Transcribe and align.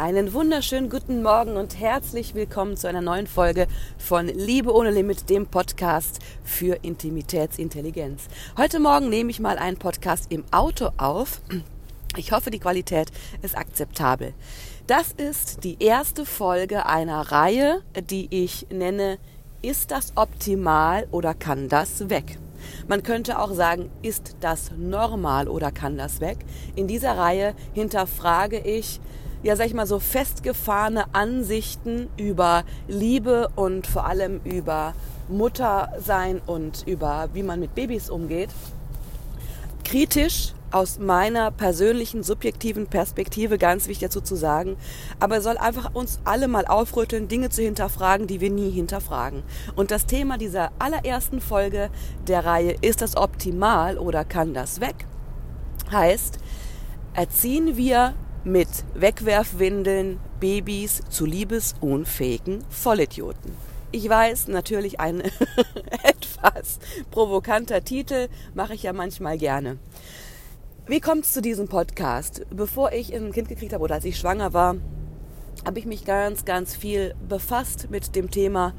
Einen 0.00 0.32
wunderschönen 0.32 0.88
guten 0.88 1.22
Morgen 1.22 1.58
und 1.58 1.78
herzlich 1.78 2.34
willkommen 2.34 2.74
zu 2.74 2.88
einer 2.88 3.02
neuen 3.02 3.26
Folge 3.26 3.66
von 3.98 4.28
Liebe 4.28 4.74
ohne 4.74 4.90
Limit, 4.90 5.28
dem 5.28 5.46
Podcast 5.46 6.20
für 6.42 6.78
Intimitätsintelligenz. 6.80 8.28
Heute 8.56 8.80
Morgen 8.80 9.10
nehme 9.10 9.30
ich 9.30 9.40
mal 9.40 9.58
einen 9.58 9.76
Podcast 9.76 10.32
im 10.32 10.44
Auto 10.52 10.88
auf. 10.96 11.42
Ich 12.16 12.32
hoffe, 12.32 12.50
die 12.50 12.60
Qualität 12.60 13.12
ist 13.42 13.58
akzeptabel. 13.58 14.32
Das 14.86 15.12
ist 15.12 15.64
die 15.64 15.76
erste 15.80 16.24
Folge 16.24 16.86
einer 16.86 17.20
Reihe, 17.30 17.82
die 18.08 18.28
ich 18.30 18.68
nenne 18.70 19.18
Ist 19.60 19.90
das 19.90 20.14
optimal 20.16 21.08
oder 21.10 21.34
kann 21.34 21.68
das 21.68 22.08
weg? 22.08 22.38
Man 22.88 23.02
könnte 23.02 23.38
auch 23.38 23.52
sagen, 23.52 23.90
ist 24.00 24.36
das 24.40 24.70
normal 24.78 25.46
oder 25.46 25.70
kann 25.70 25.98
das 25.98 26.22
weg? 26.22 26.38
In 26.74 26.88
dieser 26.88 27.18
Reihe 27.18 27.54
hinterfrage 27.74 28.60
ich, 28.60 28.98
ja, 29.42 29.56
sag 29.56 29.66
ich 29.66 29.74
mal, 29.74 29.86
so 29.86 29.98
festgefahrene 29.98 31.14
Ansichten 31.14 32.08
über 32.16 32.64
Liebe 32.88 33.48
und 33.56 33.86
vor 33.86 34.06
allem 34.06 34.40
über 34.44 34.94
Muttersein 35.28 36.40
und 36.44 36.86
über 36.86 37.28
wie 37.32 37.42
man 37.42 37.60
mit 37.60 37.74
Babys 37.74 38.10
umgeht. 38.10 38.50
Kritisch 39.84 40.52
aus 40.72 40.98
meiner 40.98 41.50
persönlichen 41.50 42.22
subjektiven 42.22 42.86
Perspektive 42.86 43.58
ganz 43.58 43.88
wichtig 43.88 44.08
dazu 44.08 44.20
zu 44.20 44.36
sagen, 44.36 44.76
aber 45.18 45.40
soll 45.40 45.58
einfach 45.58 45.94
uns 45.94 46.20
alle 46.24 46.46
mal 46.46 46.66
aufrütteln, 46.66 47.26
Dinge 47.26 47.50
zu 47.50 47.62
hinterfragen, 47.62 48.26
die 48.26 48.40
wir 48.40 48.50
nie 48.50 48.70
hinterfragen. 48.70 49.42
Und 49.74 49.90
das 49.90 50.06
Thema 50.06 50.38
dieser 50.38 50.70
allerersten 50.78 51.40
Folge 51.40 51.90
der 52.28 52.44
Reihe 52.44 52.76
ist 52.82 53.02
das 53.02 53.16
optimal 53.16 53.98
oder 53.98 54.24
kann 54.24 54.54
das 54.54 54.80
weg? 54.80 55.06
Heißt, 55.90 56.38
erziehen 57.14 57.76
wir 57.76 58.14
mit 58.44 58.68
Wegwerfwindeln 58.94 60.18
Babys 60.40 61.02
zu 61.10 61.26
liebesunfähigen 61.26 62.64
Vollidioten. 62.70 63.52
Ich 63.92 64.08
weiß, 64.08 64.48
natürlich 64.48 65.00
ein 65.00 65.20
etwas 66.02 66.78
provokanter 67.10 67.84
Titel, 67.84 68.28
mache 68.54 68.74
ich 68.74 68.84
ja 68.84 68.92
manchmal 68.92 69.36
gerne. 69.36 69.78
Wie 70.86 71.00
kommt 71.00 71.24
es 71.24 71.32
zu 71.32 71.42
diesem 71.42 71.68
Podcast? 71.68 72.46
Bevor 72.50 72.92
ich 72.92 73.14
ein 73.14 73.32
Kind 73.32 73.48
gekriegt 73.48 73.72
habe 73.72 73.84
oder 73.84 73.96
als 73.96 74.04
ich 74.04 74.16
schwanger 74.16 74.52
war, 74.52 74.76
habe 75.66 75.78
ich 75.78 75.86
mich 75.86 76.04
ganz, 76.04 76.44
ganz 76.44 76.74
viel 76.74 77.14
befasst 77.28 77.90
mit 77.90 78.16
dem 78.16 78.30
Thema, 78.30 78.74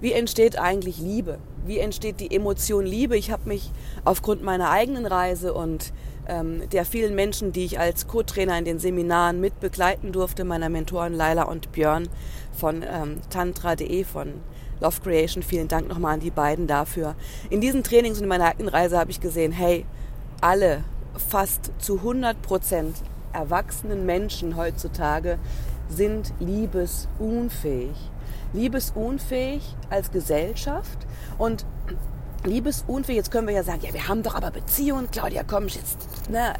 wie 0.00 0.12
entsteht 0.12 0.58
eigentlich 0.58 0.98
Liebe? 0.98 1.38
Wie 1.66 1.78
entsteht 1.78 2.20
die 2.20 2.34
Emotion 2.34 2.86
Liebe? 2.86 3.16
Ich 3.16 3.30
habe 3.30 3.48
mich 3.48 3.72
aufgrund 4.04 4.42
meiner 4.42 4.70
eigenen 4.70 5.06
Reise 5.06 5.54
und 5.54 5.92
der 6.28 6.84
vielen 6.84 7.14
Menschen, 7.14 7.52
die 7.52 7.64
ich 7.64 7.78
als 7.78 8.06
Co-Trainer 8.06 8.58
in 8.58 8.64
den 8.64 8.78
Seminaren 8.78 9.40
mit 9.40 9.60
begleiten 9.60 10.12
durfte, 10.12 10.44
meiner 10.44 10.68
Mentoren 10.68 11.14
Laila 11.14 11.44
und 11.44 11.72
Björn 11.72 12.08
von 12.52 12.82
ähm, 12.82 13.20
tantra.de, 13.30 14.04
von 14.04 14.34
Love 14.80 15.00
Creation. 15.02 15.42
Vielen 15.42 15.68
Dank 15.68 15.88
nochmal 15.88 16.14
an 16.14 16.20
die 16.20 16.30
beiden 16.30 16.66
dafür. 16.66 17.14
In 17.50 17.60
diesen 17.60 17.82
Trainings 17.82 18.18
und 18.18 18.24
in 18.24 18.28
meiner 18.28 18.46
eigenen 18.46 18.68
Reise 18.68 18.98
habe 18.98 19.10
ich 19.10 19.20
gesehen, 19.20 19.52
hey, 19.52 19.86
alle 20.40 20.84
fast 21.16 21.72
zu 21.78 21.96
100 21.96 22.40
Prozent 22.42 22.96
erwachsenen 23.32 24.06
Menschen 24.06 24.56
heutzutage 24.56 25.38
sind 25.88 26.32
liebesunfähig. 26.38 27.96
Liebesunfähig 28.52 29.76
als 29.90 30.10
Gesellschaft 30.10 31.06
und 31.38 31.64
Liebesunfähig, 32.44 33.16
jetzt 33.16 33.30
können 33.30 33.48
wir 33.48 33.54
ja 33.54 33.62
sagen, 33.62 33.80
ja, 33.82 33.92
wir 33.92 34.08
haben 34.08 34.22
doch 34.22 34.34
aber 34.34 34.50
Beziehungen, 34.50 35.10
Claudia, 35.10 35.42
komm, 35.46 35.66
jetzt, 35.66 36.30
ne, 36.30 36.54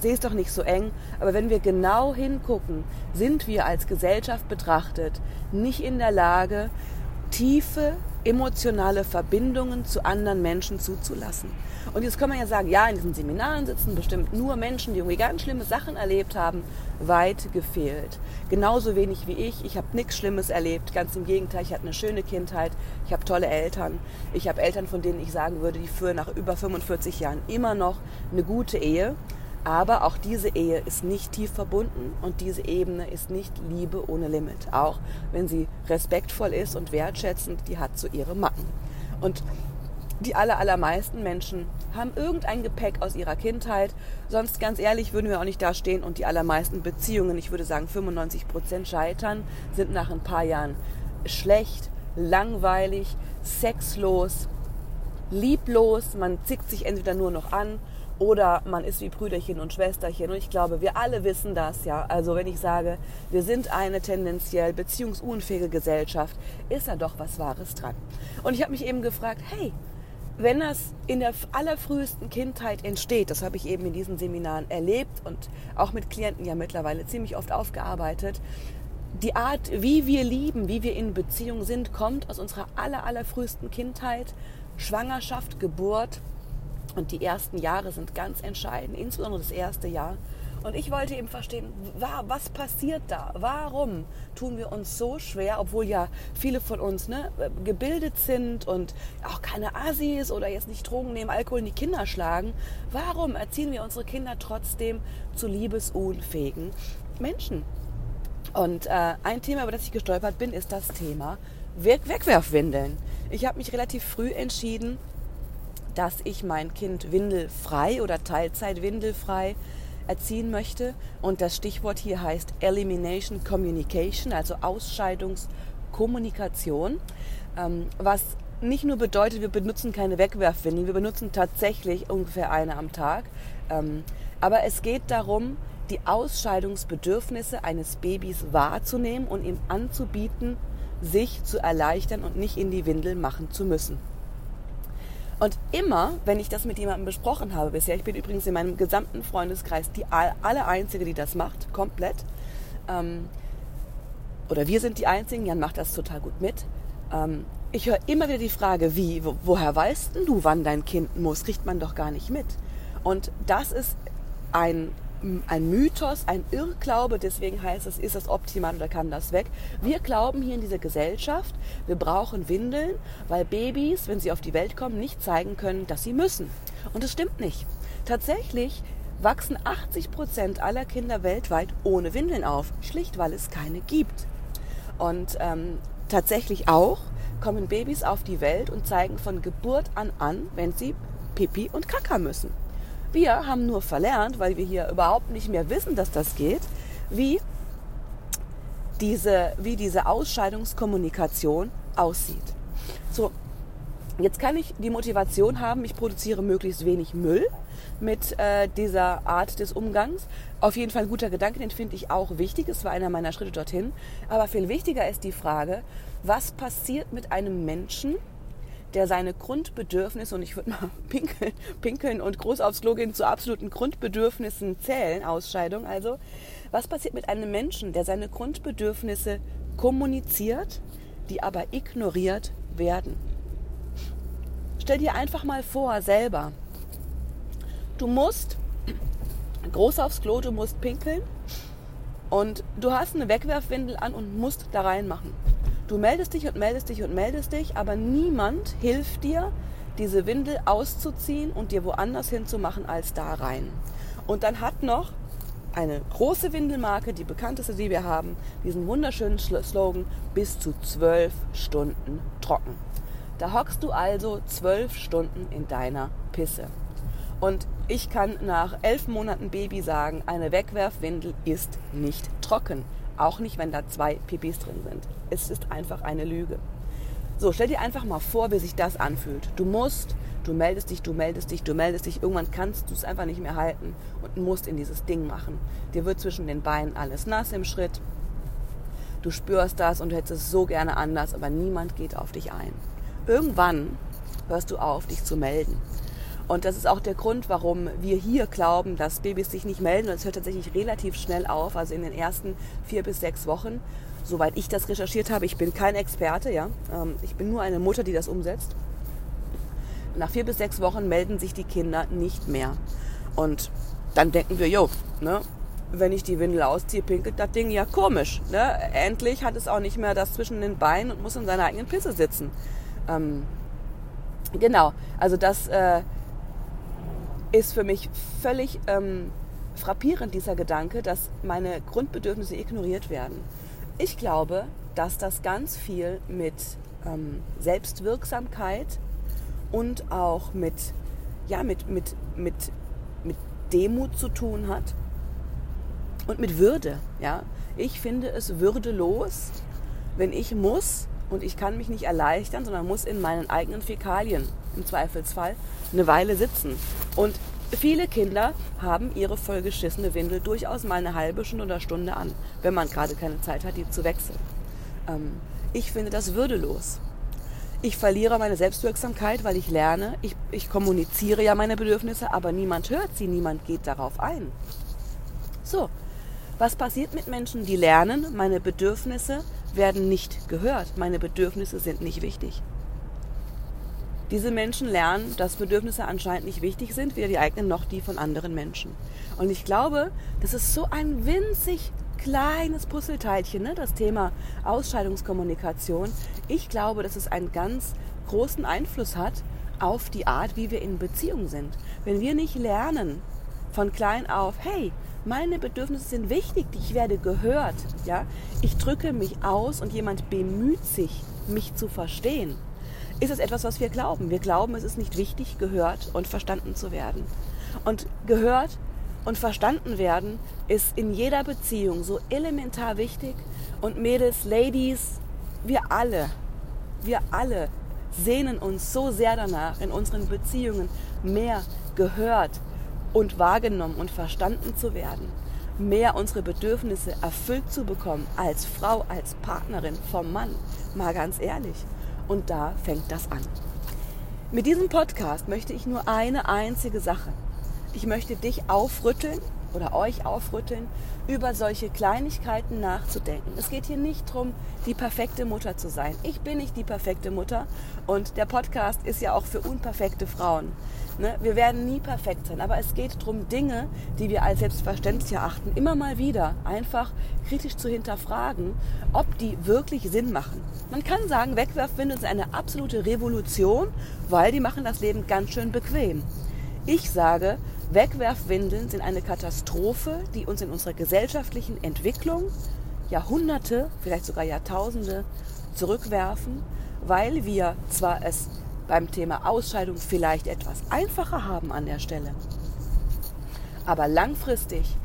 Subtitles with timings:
[0.00, 0.90] sehe es doch nicht so eng.
[1.20, 5.20] Aber wenn wir genau hingucken, sind wir als Gesellschaft betrachtet
[5.52, 6.70] nicht in der Lage,
[7.30, 11.50] tiefe emotionale Verbindungen zu anderen Menschen zuzulassen.
[11.94, 15.00] Und jetzt kann man ja sagen, ja, in diesen Seminaren sitzen bestimmt nur Menschen, die
[15.00, 16.62] irgendwie ganz schlimme Sachen erlebt haben,
[17.00, 18.18] weit gefehlt.
[18.48, 19.64] Genauso wenig wie ich.
[19.64, 20.94] Ich habe nichts Schlimmes erlebt.
[20.94, 22.72] Ganz im Gegenteil, ich hatte eine schöne Kindheit.
[23.06, 23.98] Ich habe tolle Eltern.
[24.32, 27.74] Ich habe Eltern, von denen ich sagen würde, die führen nach über 45 Jahren immer
[27.74, 27.96] noch
[28.30, 29.16] eine gute Ehe.
[29.64, 34.28] Aber auch diese Ehe ist nicht tief verbunden und diese Ebene ist nicht Liebe ohne
[34.28, 34.72] Limit.
[34.72, 34.98] Auch
[35.30, 38.66] wenn sie respektvoll ist und wertschätzend, die hat so ihre Macken.
[39.20, 39.44] Und
[40.20, 43.94] die aller, allermeisten Menschen haben irgendein Gepäck aus ihrer Kindheit.
[44.28, 47.64] Sonst ganz ehrlich würden wir auch nicht da stehen und die allermeisten Beziehungen, ich würde
[47.64, 49.44] sagen 95 Prozent scheitern,
[49.74, 50.76] sind nach ein paar Jahren
[51.24, 54.48] schlecht, langweilig, sexlos,
[55.30, 56.14] lieblos.
[56.14, 57.78] Man zickt sich entweder nur noch an
[58.22, 60.30] oder man ist wie Brüderchen und Schwesterchen.
[60.30, 62.06] Und ich glaube, wir alle wissen das, ja.
[62.08, 62.98] Also wenn ich sage,
[63.32, 66.36] wir sind eine tendenziell beziehungsunfähige Gesellschaft,
[66.68, 67.96] ist da doch was Wahres dran.
[68.44, 69.72] Und ich habe mich eben gefragt, hey,
[70.38, 75.20] wenn das in der allerfrühesten Kindheit entsteht, das habe ich eben in diesen Seminaren erlebt
[75.24, 78.40] und auch mit Klienten ja mittlerweile ziemlich oft aufgearbeitet,
[79.20, 83.70] die Art, wie wir lieben, wie wir in Beziehung sind, kommt aus unserer aller, allerfrühesten
[83.70, 84.32] Kindheit,
[84.76, 86.20] Schwangerschaft, Geburt,
[86.96, 90.16] und die ersten Jahre sind ganz entscheidend, insbesondere das erste Jahr.
[90.62, 93.32] Und ich wollte eben verstehen, was passiert da?
[93.34, 94.04] Warum
[94.36, 97.32] tun wir uns so schwer, obwohl ja viele von uns ne,
[97.64, 98.94] gebildet sind und
[99.24, 102.52] auch keine Assis oder jetzt nicht Drogen nehmen, Alkohol in die Kinder schlagen?
[102.92, 105.00] Warum erziehen wir unsere Kinder trotzdem
[105.34, 106.70] zu liebesunfähigen
[107.18, 107.64] Menschen?
[108.54, 111.38] Und äh, ein Thema, über das ich gestolpert bin, ist das Thema
[111.76, 112.98] Wegwerfwindeln.
[113.30, 114.98] Ich habe mich relativ früh entschieden,
[115.94, 119.56] dass ich mein Kind windelfrei oder Teilzeit-windelfrei
[120.06, 120.94] erziehen möchte.
[121.20, 127.00] Und das Stichwort hier heißt Elimination Communication, also Ausscheidungskommunikation,
[127.56, 128.22] ähm, was
[128.60, 133.24] nicht nur bedeutet, wir benutzen keine Wegwerfwindeln, wir benutzen tatsächlich ungefähr eine am Tag.
[133.70, 134.04] Ähm,
[134.40, 135.56] aber es geht darum,
[135.90, 140.56] die Ausscheidungsbedürfnisse eines Babys wahrzunehmen und ihm anzubieten,
[141.00, 143.98] sich zu erleichtern und nicht in die Windel machen zu müssen.
[145.42, 148.76] Und immer, wenn ich das mit jemandem besprochen habe bisher, ich bin übrigens in meinem
[148.76, 152.14] gesamten Freundeskreis die alle Einzige, die das macht, komplett.
[152.88, 153.28] Ähm,
[154.48, 156.64] oder wir sind die Einzigen, Jan macht das total gut mit.
[157.12, 161.18] Ähm, ich höre immer wieder die Frage, wie, wo, woher weißt du, wann dein Kind
[161.18, 161.42] muss?
[161.42, 162.46] Kriegt man doch gar nicht mit.
[163.02, 163.96] Und das ist
[164.52, 164.92] ein
[165.46, 169.46] ein Mythos, ein Irrglaube, deswegen heißt es, ist das optimal oder kann das weg.
[169.80, 171.54] Wir glauben hier in dieser Gesellschaft,
[171.86, 172.96] wir brauchen Windeln,
[173.28, 176.50] weil Babys, wenn sie auf die Welt kommen, nicht zeigen können, dass sie müssen.
[176.92, 177.66] Und das stimmt nicht.
[178.04, 178.82] Tatsächlich
[179.20, 184.26] wachsen 80 Prozent aller Kinder weltweit ohne Windeln auf, schlicht weil es keine gibt.
[184.98, 185.78] Und ähm,
[186.08, 186.98] tatsächlich auch
[187.40, 190.94] kommen Babys auf die Welt und zeigen von Geburt an an, wenn sie
[191.34, 192.50] Pipi und Kaka müssen.
[193.12, 196.62] Wir haben nur verlernt, weil wir hier überhaupt nicht mehr wissen, dass das geht,
[197.10, 197.40] wie
[199.00, 202.42] diese, wie diese Ausscheidungskommunikation aussieht.
[203.10, 203.30] So,
[204.18, 207.46] jetzt kann ich die Motivation haben, ich produziere möglichst wenig Müll
[208.00, 210.26] mit äh, dieser Art des Umgangs.
[210.60, 212.68] Auf jeden Fall ein guter Gedanke, den finde ich auch wichtig.
[212.68, 213.92] Es war einer meiner Schritte dorthin.
[214.28, 215.82] Aber viel wichtiger ist die Frage,
[216.22, 218.16] was passiert mit einem Menschen,
[218.94, 223.26] der seine Grundbedürfnisse, und ich würde mal pinkeln, pinkeln und groß aufs Klo gehen, zu
[223.26, 226.18] absoluten Grundbedürfnissen zählen, Ausscheidung also.
[226.70, 229.40] Was passiert mit einem Menschen, der seine Grundbedürfnisse
[229.76, 230.80] kommuniziert,
[231.28, 233.16] die aber ignoriert werden?
[234.78, 236.52] Stell dir einfach mal vor, selber.
[237.98, 238.56] Du musst
[239.72, 241.22] groß aufs Klo, du musst pinkeln
[242.30, 245.32] und du hast eine Wegwerfwindel an und musst da reinmachen.
[245.88, 249.52] Du meldest dich und meldest dich und meldest dich, aber niemand hilft dir,
[249.98, 253.68] diese Windel auszuziehen und dir woanders hinzumachen als da rein.
[254.26, 255.12] Und dann hat noch
[255.74, 262.20] eine große Windelmarke, die bekannteste, die wir haben, diesen wunderschönen Slogan, bis zu zwölf Stunden
[262.40, 262.74] trocken.
[263.38, 266.66] Da hockst du also zwölf Stunden in deiner Pisse.
[267.40, 272.84] Und ich kann nach elf Monaten Baby sagen, eine Wegwerfwindel ist nicht trocken.
[273.16, 275.06] Auch nicht, wenn da zwei Pipis drin sind.
[275.30, 276.58] Es ist einfach eine Lüge.
[277.38, 279.48] So, stell dir einfach mal vor, wie sich das anfühlt.
[279.56, 280.14] Du musst,
[280.44, 282.22] du meldest dich, du meldest dich, du meldest dich.
[282.22, 285.58] Irgendwann kannst du es einfach nicht mehr halten und musst in dieses Ding machen.
[285.94, 288.00] Dir wird zwischen den Beinen alles nass im Schritt.
[289.22, 292.52] Du spürst das und du hättest es so gerne anders, aber niemand geht auf dich
[292.52, 292.72] ein.
[293.26, 293.96] Irgendwann
[294.48, 295.76] hörst du auf, dich zu melden.
[296.48, 300.08] Und das ist auch der Grund, warum wir hier glauben, dass Babys sich nicht melden.
[300.08, 303.80] Und es hört tatsächlich relativ schnell auf, also in den ersten vier bis sechs Wochen.
[304.24, 306.68] Soweit ich das recherchiert habe, ich bin kein Experte, ja.
[306.92, 308.74] Ähm, ich bin nur eine Mutter, die das umsetzt.
[310.16, 312.76] Nach vier bis sechs Wochen melden sich die Kinder nicht mehr.
[313.34, 313.70] Und
[314.14, 314.90] dann denken wir, jo,
[315.20, 315.40] ne,
[315.92, 318.40] wenn ich die Windel ausziehe, pinkelt das Ding ja komisch.
[318.50, 318.78] Ne?
[318.92, 321.86] Endlich hat es auch nicht mehr das zwischen den Beinen und muss in seiner eigenen
[321.86, 322.50] Pisse sitzen.
[323.08, 323.44] Ähm,
[324.58, 326.02] genau, also das, äh,
[327.52, 328.08] ist für mich
[328.40, 329.30] völlig ähm,
[329.74, 333.38] frappierend, dieser Gedanke, dass meine Grundbedürfnisse ignoriert werden.
[333.98, 334.64] Ich glaube,
[334.94, 336.54] dass das ganz viel mit
[337.06, 338.98] ähm, Selbstwirksamkeit
[339.70, 340.74] und auch mit,
[341.48, 342.54] ja, mit, mit, mit,
[343.24, 343.36] mit
[343.72, 344.94] Demut zu tun hat
[346.26, 346.98] und mit Würde.
[347.20, 347.42] Ja?
[347.76, 349.50] Ich finde es würdelos,
[350.16, 354.48] wenn ich muss und ich kann mich nicht erleichtern, sondern muss in meinen eigenen Fäkalien
[354.76, 355.56] im Zweifelsfall
[355.92, 356.76] eine Weile sitzen.
[357.16, 357.38] Und
[357.70, 362.32] viele Kinder haben ihre vollgeschissene Windel durchaus mal eine halbe Stunde oder Stunde an,
[362.62, 364.38] wenn man gerade keine Zeit hat, die zu wechseln.
[365.08, 365.32] Ähm,
[365.72, 367.00] ich finde das würdelos.
[367.84, 372.90] Ich verliere meine Selbstwirksamkeit, weil ich lerne, ich, ich kommuniziere ja meine Bedürfnisse, aber niemand
[372.90, 374.52] hört sie, niemand geht darauf ein.
[375.64, 375.90] So,
[376.58, 379.42] was passiert mit Menschen, die lernen, meine Bedürfnisse
[379.74, 382.62] werden nicht gehört, meine Bedürfnisse sind nicht wichtig?
[384.30, 388.16] Diese Menschen lernen, dass Bedürfnisse anscheinend nicht wichtig sind, weder die eigenen noch die von
[388.16, 388.92] anderen Menschen.
[389.38, 390.10] Und ich glaube,
[390.40, 393.74] das ist so ein winzig kleines Puzzleteilchen, ne?
[393.74, 394.32] das Thema
[394.64, 396.10] Ausscheidungskommunikation.
[396.48, 397.92] Ich glaube, dass es einen ganz
[398.28, 399.42] großen Einfluss hat
[399.80, 401.76] auf die Art, wie wir in Beziehung sind.
[402.04, 403.20] Wenn wir nicht lernen
[403.72, 404.92] von klein auf, hey,
[405.24, 407.74] meine Bedürfnisse sind wichtig, ich werde gehört,
[408.04, 408.26] ja,
[408.60, 412.56] ich drücke mich aus und jemand bemüht sich, mich zu verstehen
[413.22, 414.30] ist es etwas, was wir glauben.
[414.30, 417.24] Wir glauben, es ist nicht wichtig, gehört und verstanden zu werden.
[417.84, 418.76] Und gehört
[419.24, 423.36] und verstanden werden ist in jeder Beziehung so elementar wichtig.
[423.80, 425.20] Und Mädels, Ladies,
[425.62, 426.30] wir alle,
[427.02, 427.68] wir alle
[428.10, 430.88] sehnen uns so sehr danach, in unseren Beziehungen
[431.22, 431.62] mehr
[431.94, 432.60] gehört
[433.12, 435.28] und wahrgenommen und verstanden zu werden,
[435.78, 440.54] mehr unsere Bedürfnisse erfüllt zu bekommen als Frau, als Partnerin vom Mann.
[440.94, 441.76] Mal ganz ehrlich.
[442.28, 443.42] Und da fängt das an.
[444.52, 447.30] Mit diesem Podcast möchte ich nur eine einzige Sache.
[447.94, 449.40] Ich möchte dich aufrütteln
[449.74, 450.86] oder euch aufrütteln,
[451.28, 453.52] über solche Kleinigkeiten nachzudenken.
[453.56, 454.52] Es geht hier nicht darum,
[454.86, 456.16] die perfekte Mutter zu sein.
[456.22, 457.66] Ich bin nicht die perfekte Mutter
[458.06, 460.72] und der Podcast ist ja auch für unperfekte Frauen.
[461.18, 461.36] Ne?
[461.40, 463.86] Wir werden nie perfekt sein, aber es geht darum, Dinge,
[464.18, 467.12] die wir als selbstverständlich erachten, immer mal wieder einfach
[467.48, 468.74] kritisch zu hinterfragen,
[469.12, 470.62] ob die wirklich Sinn machen.
[470.90, 473.88] Man kann sagen, Wegwerfwindeln sind eine absolute Revolution,
[474.28, 476.22] weil die machen das Leben ganz schön bequem.
[476.86, 477.58] Ich sage,
[477.92, 482.44] Wegwerfwindeln sind eine Katastrophe, die uns in unserer gesellschaftlichen Entwicklung
[483.10, 485.26] Jahrhunderte, vielleicht sogar Jahrtausende
[485.74, 486.62] zurückwerfen,
[487.06, 488.48] weil wir zwar es
[488.88, 492.34] beim Thema Ausscheidung vielleicht etwas einfacher haben an der Stelle,
[493.84, 494.96] aber langfristig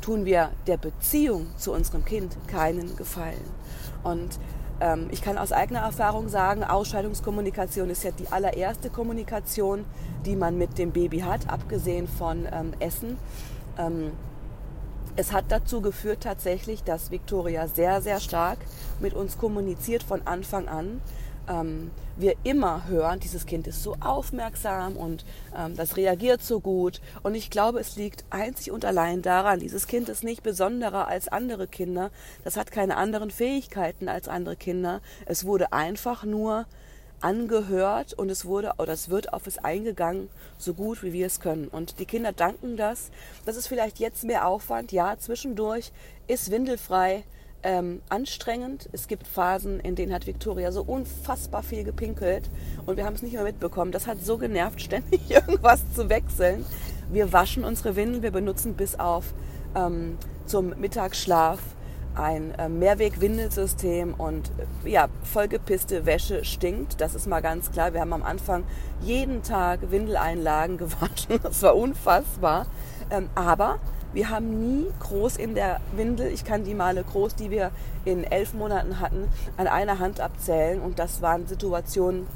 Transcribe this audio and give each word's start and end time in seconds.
tun 0.00 0.24
wir 0.24 0.50
der 0.68 0.76
Beziehung 0.76 1.48
zu 1.56 1.72
unserem 1.72 2.04
Kind 2.04 2.36
keinen 2.46 2.94
Gefallen. 2.94 3.42
Und 4.04 4.38
ähm, 4.80 5.08
ich 5.10 5.22
kann 5.22 5.38
aus 5.38 5.52
eigener 5.52 5.80
Erfahrung 5.80 6.28
sagen, 6.28 6.64
Ausscheidungskommunikation 6.64 7.90
ist 7.90 8.04
ja 8.04 8.10
die 8.10 8.28
allererste 8.28 8.90
Kommunikation, 8.90 9.84
die 10.24 10.36
man 10.36 10.58
mit 10.58 10.78
dem 10.78 10.92
Baby 10.92 11.20
hat, 11.20 11.48
abgesehen 11.48 12.08
von 12.08 12.46
ähm, 12.52 12.72
Essen. 12.78 13.18
Ähm, 13.78 14.12
es 15.18 15.32
hat 15.32 15.46
dazu 15.48 15.80
geführt 15.80 16.22
tatsächlich, 16.22 16.84
dass 16.84 17.10
Victoria 17.10 17.68
sehr, 17.68 18.02
sehr 18.02 18.20
stark 18.20 18.58
mit 19.00 19.14
uns 19.14 19.38
kommuniziert 19.38 20.02
von 20.02 20.20
Anfang 20.26 20.68
an 20.68 21.00
ähm, 21.48 21.90
wir 22.16 22.34
immer 22.44 22.86
hören, 22.88 23.20
dieses 23.20 23.46
Kind 23.46 23.66
ist 23.66 23.82
so 23.82 23.96
aufmerksam 24.00 24.96
und 24.96 25.24
ähm, 25.56 25.76
das 25.76 25.96
reagiert 25.96 26.42
so 26.42 26.60
gut. 26.60 27.00
Und 27.22 27.34
ich 27.34 27.50
glaube, 27.50 27.80
es 27.80 27.96
liegt 27.96 28.24
einzig 28.30 28.70
und 28.70 28.84
allein 28.84 29.22
daran, 29.22 29.60
dieses 29.60 29.86
Kind 29.86 30.08
ist 30.08 30.24
nicht 30.24 30.42
besonderer 30.42 31.08
als 31.08 31.28
andere 31.28 31.66
Kinder. 31.66 32.10
Das 32.44 32.56
hat 32.56 32.70
keine 32.70 32.96
anderen 32.96 33.30
Fähigkeiten 33.30 34.08
als 34.08 34.28
andere 34.28 34.56
Kinder. 34.56 35.00
Es 35.26 35.44
wurde 35.44 35.72
einfach 35.72 36.24
nur 36.24 36.66
angehört 37.20 38.12
und 38.14 38.30
es 38.30 38.44
wurde 38.44 38.74
oder 38.78 38.92
es 38.92 39.08
wird 39.08 39.32
auf 39.32 39.46
es 39.46 39.58
eingegangen, 39.58 40.28
so 40.58 40.74
gut 40.74 41.02
wie 41.02 41.12
wir 41.12 41.26
es 41.26 41.40
können. 41.40 41.68
Und 41.68 41.98
die 41.98 42.06
Kinder 42.06 42.32
danken 42.32 42.76
das. 42.76 43.10
Das 43.44 43.56
ist 43.56 43.66
vielleicht 43.66 43.98
jetzt 43.98 44.24
mehr 44.24 44.46
Aufwand. 44.46 44.92
Ja, 44.92 45.16
zwischendurch 45.18 45.92
ist 46.26 46.50
windelfrei 46.50 47.24
ähm, 47.66 48.00
anstrengend. 48.08 48.88
Es 48.92 49.08
gibt 49.08 49.26
Phasen, 49.26 49.80
in 49.80 49.96
denen 49.96 50.14
hat 50.14 50.28
Victoria 50.28 50.70
so 50.70 50.82
unfassbar 50.82 51.64
viel 51.64 51.82
gepinkelt 51.82 52.48
und 52.86 52.96
wir 52.96 53.04
haben 53.04 53.14
es 53.14 53.22
nicht 53.22 53.32
mehr 53.32 53.42
mitbekommen. 53.42 53.90
Das 53.90 54.06
hat 54.06 54.24
so 54.24 54.38
genervt, 54.38 54.80
ständig 54.82 55.28
irgendwas 55.28 55.82
zu 55.92 56.08
wechseln. 56.08 56.64
Wir 57.10 57.32
waschen 57.32 57.64
unsere 57.64 57.96
Windeln, 57.96 58.22
wir 58.22 58.30
benutzen 58.30 58.74
bis 58.74 58.98
auf 58.98 59.34
ähm, 59.74 60.16
zum 60.46 60.74
Mittagsschlaf 60.78 61.58
ein 62.14 62.54
äh, 62.54 62.68
Mehrweg-Windelsystem 62.68 64.14
und 64.14 64.50
äh, 64.84 64.88
ja, 64.88 65.08
vollgepisste 65.24 66.06
Wäsche 66.06 66.44
stinkt. 66.44 67.00
Das 67.00 67.16
ist 67.16 67.26
mal 67.26 67.42
ganz 67.42 67.72
klar. 67.72 67.92
Wir 67.92 68.00
haben 68.00 68.12
am 68.12 68.22
Anfang 68.22 68.64
jeden 69.02 69.42
Tag 69.42 69.90
Windeleinlagen 69.90 70.78
gewaschen. 70.78 71.40
Das 71.42 71.62
war 71.62 71.76
unfassbar. 71.76 72.66
Ähm, 73.10 73.28
aber 73.34 73.80
wir 74.16 74.30
haben 74.30 74.60
nie 74.60 74.86
groß 75.00 75.36
in 75.36 75.54
der 75.54 75.78
Windel, 75.94 76.32
ich 76.32 76.42
kann 76.42 76.64
die 76.64 76.72
Male 76.72 77.04
groß, 77.04 77.34
die 77.34 77.50
wir 77.50 77.70
in 78.06 78.24
elf 78.24 78.54
Monaten 78.54 78.98
hatten, 78.98 79.28
an 79.58 79.66
einer 79.66 79.98
Hand 79.98 80.20
abzählen. 80.20 80.80
Und 80.80 80.98
das 80.98 81.20
waren 81.20 81.46
Situationen, 81.46 82.26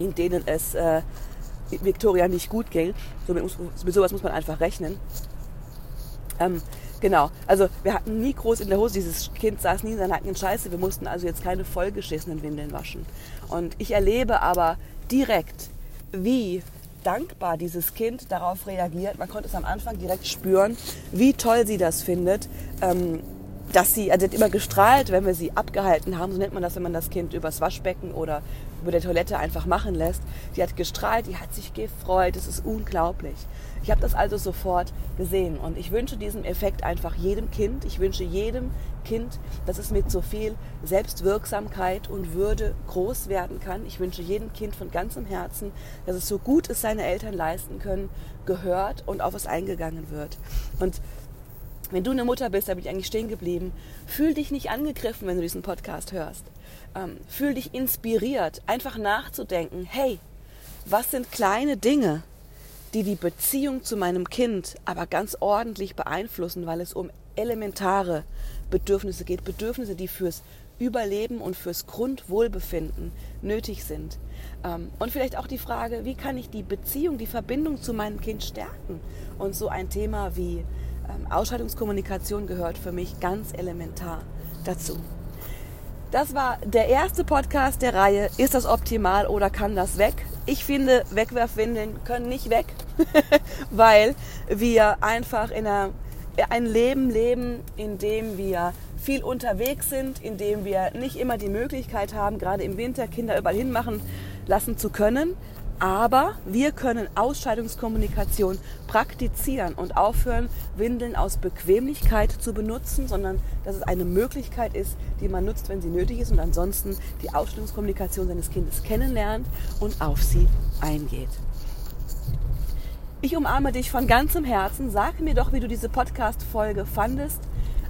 in 0.00 0.16
denen 0.16 0.42
es 0.46 0.74
äh, 0.74 1.02
Victoria 1.70 2.26
nicht 2.26 2.50
gut 2.50 2.72
ging. 2.72 2.94
So 3.28 3.34
mit, 3.34 3.44
mit 3.84 3.94
sowas 3.94 4.10
muss 4.10 4.24
man 4.24 4.32
einfach 4.32 4.58
rechnen. 4.58 4.98
Ähm, 6.40 6.60
genau, 6.98 7.30
also 7.46 7.68
wir 7.84 7.94
hatten 7.94 8.20
nie 8.20 8.34
groß 8.34 8.58
in 8.58 8.68
der 8.68 8.78
Hose, 8.78 8.94
dieses 8.94 9.32
Kind 9.34 9.62
saß 9.62 9.84
nie 9.84 9.92
in 9.92 9.98
seiner 9.98 10.16
eigenen 10.16 10.34
Scheiße. 10.34 10.72
Wir 10.72 10.78
mussten 10.78 11.06
also 11.06 11.26
jetzt 11.26 11.44
keine 11.44 11.64
vollgeschissenen 11.64 12.42
Windeln 12.42 12.72
waschen. 12.72 13.06
Und 13.48 13.76
ich 13.78 13.92
erlebe 13.92 14.42
aber 14.42 14.78
direkt, 15.12 15.70
wie 16.10 16.64
dankbar 17.04 17.56
dieses 17.56 17.94
Kind 17.94 18.30
darauf 18.30 18.66
reagiert. 18.66 19.18
Man 19.18 19.28
konnte 19.28 19.48
es 19.48 19.54
am 19.54 19.64
Anfang 19.64 19.98
direkt 19.98 20.26
spüren, 20.26 20.76
wie 21.12 21.32
toll 21.32 21.66
sie 21.66 21.78
das 21.78 22.02
findet. 22.02 22.48
Ähm, 22.80 23.20
dass 23.72 23.94
sie, 23.94 24.10
also 24.10 24.24
sie 24.24 24.30
hat 24.30 24.34
immer 24.34 24.48
gestrahlt, 24.48 25.10
wenn 25.10 25.26
wir 25.26 25.34
sie 25.34 25.52
abgehalten 25.54 26.18
haben, 26.18 26.32
so 26.32 26.38
nennt 26.38 26.54
man 26.54 26.62
das, 26.62 26.74
wenn 26.76 26.82
man 26.82 26.92
das 26.92 27.10
Kind 27.10 27.34
übers 27.34 27.60
Waschbecken 27.60 28.12
oder 28.12 28.42
über 28.82 28.92
der 28.92 29.00
Toilette 29.00 29.38
einfach 29.38 29.66
machen 29.66 29.94
lässt. 29.94 30.22
Die 30.56 30.62
hat 30.62 30.76
gestrahlt, 30.76 31.26
die 31.26 31.36
hat 31.36 31.54
sich 31.54 31.74
gefreut, 31.74 32.36
das 32.36 32.46
ist 32.46 32.64
unglaublich. 32.64 33.36
Ich 33.82 33.90
habe 33.90 34.00
das 34.00 34.14
also 34.14 34.36
sofort 34.36 34.92
gesehen 35.16 35.56
und 35.58 35.78
ich 35.78 35.92
wünsche 35.92 36.16
diesen 36.16 36.44
Effekt 36.44 36.82
einfach 36.82 37.14
jedem 37.14 37.50
Kind. 37.50 37.84
Ich 37.84 37.98
wünsche 37.98 38.24
jedem 38.24 38.70
Kind, 39.04 39.38
dass 39.66 39.78
es 39.78 39.90
mit 39.90 40.10
so 40.10 40.20
viel 40.20 40.54
Selbstwirksamkeit 40.84 42.08
und 42.08 42.34
Würde 42.34 42.74
groß 42.88 43.28
werden 43.28 43.60
kann. 43.60 43.86
Ich 43.86 44.00
wünsche 44.00 44.22
jedem 44.22 44.52
Kind 44.52 44.76
von 44.76 44.90
ganzem 44.90 45.26
Herzen, 45.26 45.72
dass 46.06 46.16
es 46.16 46.28
so 46.28 46.38
gut 46.38 46.68
es 46.68 46.80
seine 46.80 47.04
Eltern 47.04 47.34
leisten 47.34 47.78
können, 47.78 48.10
gehört 48.46 49.04
und 49.06 49.22
auf 49.22 49.34
es 49.34 49.46
eingegangen 49.46 50.10
wird. 50.10 50.38
Und 50.80 51.00
wenn 51.90 52.04
du 52.04 52.10
eine 52.10 52.24
Mutter 52.24 52.50
bist, 52.50 52.68
da 52.68 52.74
bin 52.74 52.84
ich 52.84 52.90
eigentlich 52.90 53.06
stehen 53.06 53.28
geblieben, 53.28 53.72
fühl 54.06 54.34
dich 54.34 54.50
nicht 54.50 54.70
angegriffen, 54.70 55.26
wenn 55.26 55.36
du 55.36 55.42
diesen 55.42 55.62
Podcast 55.62 56.12
hörst. 56.12 56.44
Ähm, 56.94 57.18
fühl 57.28 57.54
dich 57.54 57.74
inspiriert, 57.74 58.62
einfach 58.66 58.98
nachzudenken, 58.98 59.84
hey, 59.84 60.18
was 60.86 61.10
sind 61.10 61.30
kleine 61.30 61.76
Dinge, 61.76 62.22
die 62.94 63.02
die 63.02 63.16
Beziehung 63.16 63.84
zu 63.84 63.96
meinem 63.96 64.28
Kind 64.28 64.76
aber 64.84 65.06
ganz 65.06 65.36
ordentlich 65.40 65.94
beeinflussen, 65.94 66.66
weil 66.66 66.80
es 66.80 66.94
um 66.94 67.10
elementare 67.36 68.24
Bedürfnisse 68.70 69.24
geht, 69.24 69.44
Bedürfnisse, 69.44 69.94
die 69.94 70.08
fürs 70.08 70.42
Überleben 70.78 71.38
und 71.40 71.56
fürs 71.56 71.86
Grundwohlbefinden 71.86 73.12
nötig 73.42 73.84
sind. 73.84 74.18
Ähm, 74.64 74.90
und 74.98 75.10
vielleicht 75.10 75.36
auch 75.36 75.46
die 75.46 75.58
Frage, 75.58 76.04
wie 76.04 76.14
kann 76.14 76.36
ich 76.36 76.50
die 76.50 76.62
Beziehung, 76.62 77.18
die 77.18 77.26
Verbindung 77.26 77.82
zu 77.82 77.92
meinem 77.92 78.20
Kind 78.20 78.44
stärken? 78.44 79.00
Und 79.38 79.54
so 79.54 79.68
ein 79.68 79.88
Thema 79.88 80.36
wie 80.36 80.64
ähm, 81.08 81.30
Ausscheidungskommunikation 81.30 82.46
gehört 82.46 82.78
für 82.78 82.92
mich 82.92 83.18
ganz 83.20 83.52
elementar 83.52 84.22
dazu. 84.64 84.98
Das 86.10 86.34
war 86.34 86.56
der 86.64 86.88
erste 86.88 87.22
Podcast 87.22 87.82
der 87.82 87.92
Reihe. 87.92 88.30
Ist 88.38 88.54
das 88.54 88.64
optimal 88.64 89.26
oder 89.26 89.50
kann 89.50 89.76
das 89.76 89.98
weg? 89.98 90.14
Ich 90.46 90.64
finde, 90.64 91.04
Wegwerfwindeln 91.10 92.02
können 92.04 92.30
nicht 92.30 92.48
weg, 92.48 92.64
weil 93.70 94.14
wir 94.48 95.02
einfach 95.02 95.50
in 95.50 95.66
einer, 95.66 95.90
ein 96.48 96.64
Leben 96.64 97.10
leben, 97.10 97.60
in 97.76 97.98
dem 97.98 98.38
wir 98.38 98.72
viel 98.96 99.22
unterwegs 99.22 99.90
sind, 99.90 100.24
in 100.24 100.38
dem 100.38 100.64
wir 100.64 100.92
nicht 100.92 101.16
immer 101.16 101.36
die 101.36 101.50
Möglichkeit 101.50 102.14
haben, 102.14 102.38
gerade 102.38 102.62
im 102.62 102.78
Winter 102.78 103.06
Kinder 103.06 103.38
überall 103.38 103.56
hinmachen 103.56 104.00
lassen 104.46 104.78
zu 104.78 104.88
können. 104.88 105.36
Aber 105.80 106.34
wir 106.44 106.72
können 106.72 107.06
Ausscheidungskommunikation 107.14 108.58
praktizieren 108.88 109.74
und 109.74 109.96
aufhören, 109.96 110.48
Windeln 110.76 111.14
aus 111.14 111.36
Bequemlichkeit 111.36 112.32
zu 112.32 112.52
benutzen, 112.52 113.06
sondern 113.06 113.38
dass 113.64 113.76
es 113.76 113.82
eine 113.82 114.04
Möglichkeit 114.04 114.74
ist, 114.74 114.96
die 115.20 115.28
man 115.28 115.44
nutzt, 115.44 115.68
wenn 115.68 115.80
sie 115.80 115.88
nötig 115.88 116.18
ist 116.18 116.32
und 116.32 116.40
ansonsten 116.40 116.96
die 117.22 117.32
Ausscheidungskommunikation 117.32 118.26
seines 118.26 118.50
Kindes 118.50 118.82
kennenlernt 118.82 119.46
und 119.78 120.00
auf 120.00 120.20
sie 120.20 120.48
eingeht. 120.80 121.28
Ich 123.20 123.36
umarme 123.36 123.70
dich 123.70 123.90
von 123.90 124.06
ganzem 124.06 124.44
Herzen. 124.44 124.90
Sag 124.90 125.20
mir 125.20 125.34
doch, 125.34 125.52
wie 125.52 125.60
du 125.60 125.68
diese 125.68 125.88
Podcast-Folge 125.88 126.86
fandest. 126.86 127.40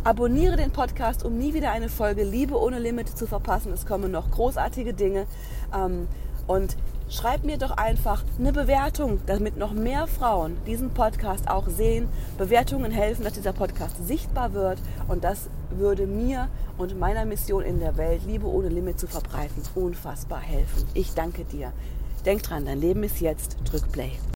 Abonniere 0.04 0.56
den 0.56 0.70
Podcast, 0.70 1.24
um 1.24 1.38
nie 1.38 1.54
wieder 1.54 1.70
eine 1.70 1.88
Folge 1.88 2.24
Liebe 2.24 2.58
ohne 2.58 2.78
Limit 2.78 3.08
zu 3.16 3.26
verpassen. 3.26 3.72
Es 3.72 3.84
kommen 3.84 4.10
noch 4.10 4.30
großartige 4.30 4.94
Dinge. 4.94 5.26
Ähm, 5.74 6.08
und 6.46 6.76
schreib 7.08 7.44
mir 7.44 7.58
doch 7.58 7.72
einfach 7.72 8.24
eine 8.38 8.52
Bewertung, 8.52 9.20
damit 9.26 9.56
noch 9.56 9.72
mehr 9.72 10.06
Frauen 10.06 10.56
diesen 10.66 10.90
Podcast 10.90 11.48
auch 11.48 11.68
sehen. 11.68 12.08
Bewertungen 12.36 12.90
helfen, 12.90 13.24
dass 13.24 13.34
dieser 13.34 13.52
Podcast 13.52 14.06
sichtbar 14.06 14.52
wird 14.52 14.78
und 15.08 15.24
das 15.24 15.48
würde 15.70 16.06
mir 16.06 16.48
und 16.76 16.98
meiner 16.98 17.24
Mission 17.24 17.62
in 17.62 17.80
der 17.80 17.96
Welt, 17.96 18.22
Liebe 18.26 18.46
ohne 18.46 18.68
Limit 18.68 18.98
zu 18.98 19.06
verbreiten, 19.06 19.62
unfassbar 19.74 20.40
helfen. 20.40 20.84
Ich 20.94 21.14
danke 21.14 21.44
dir. 21.44 21.72
Denk 22.24 22.42
dran, 22.42 22.64
dein 22.64 22.80
Leben 22.80 23.02
ist 23.04 23.20
jetzt. 23.20 23.56
Drück 23.64 23.90
Play. 23.92 24.18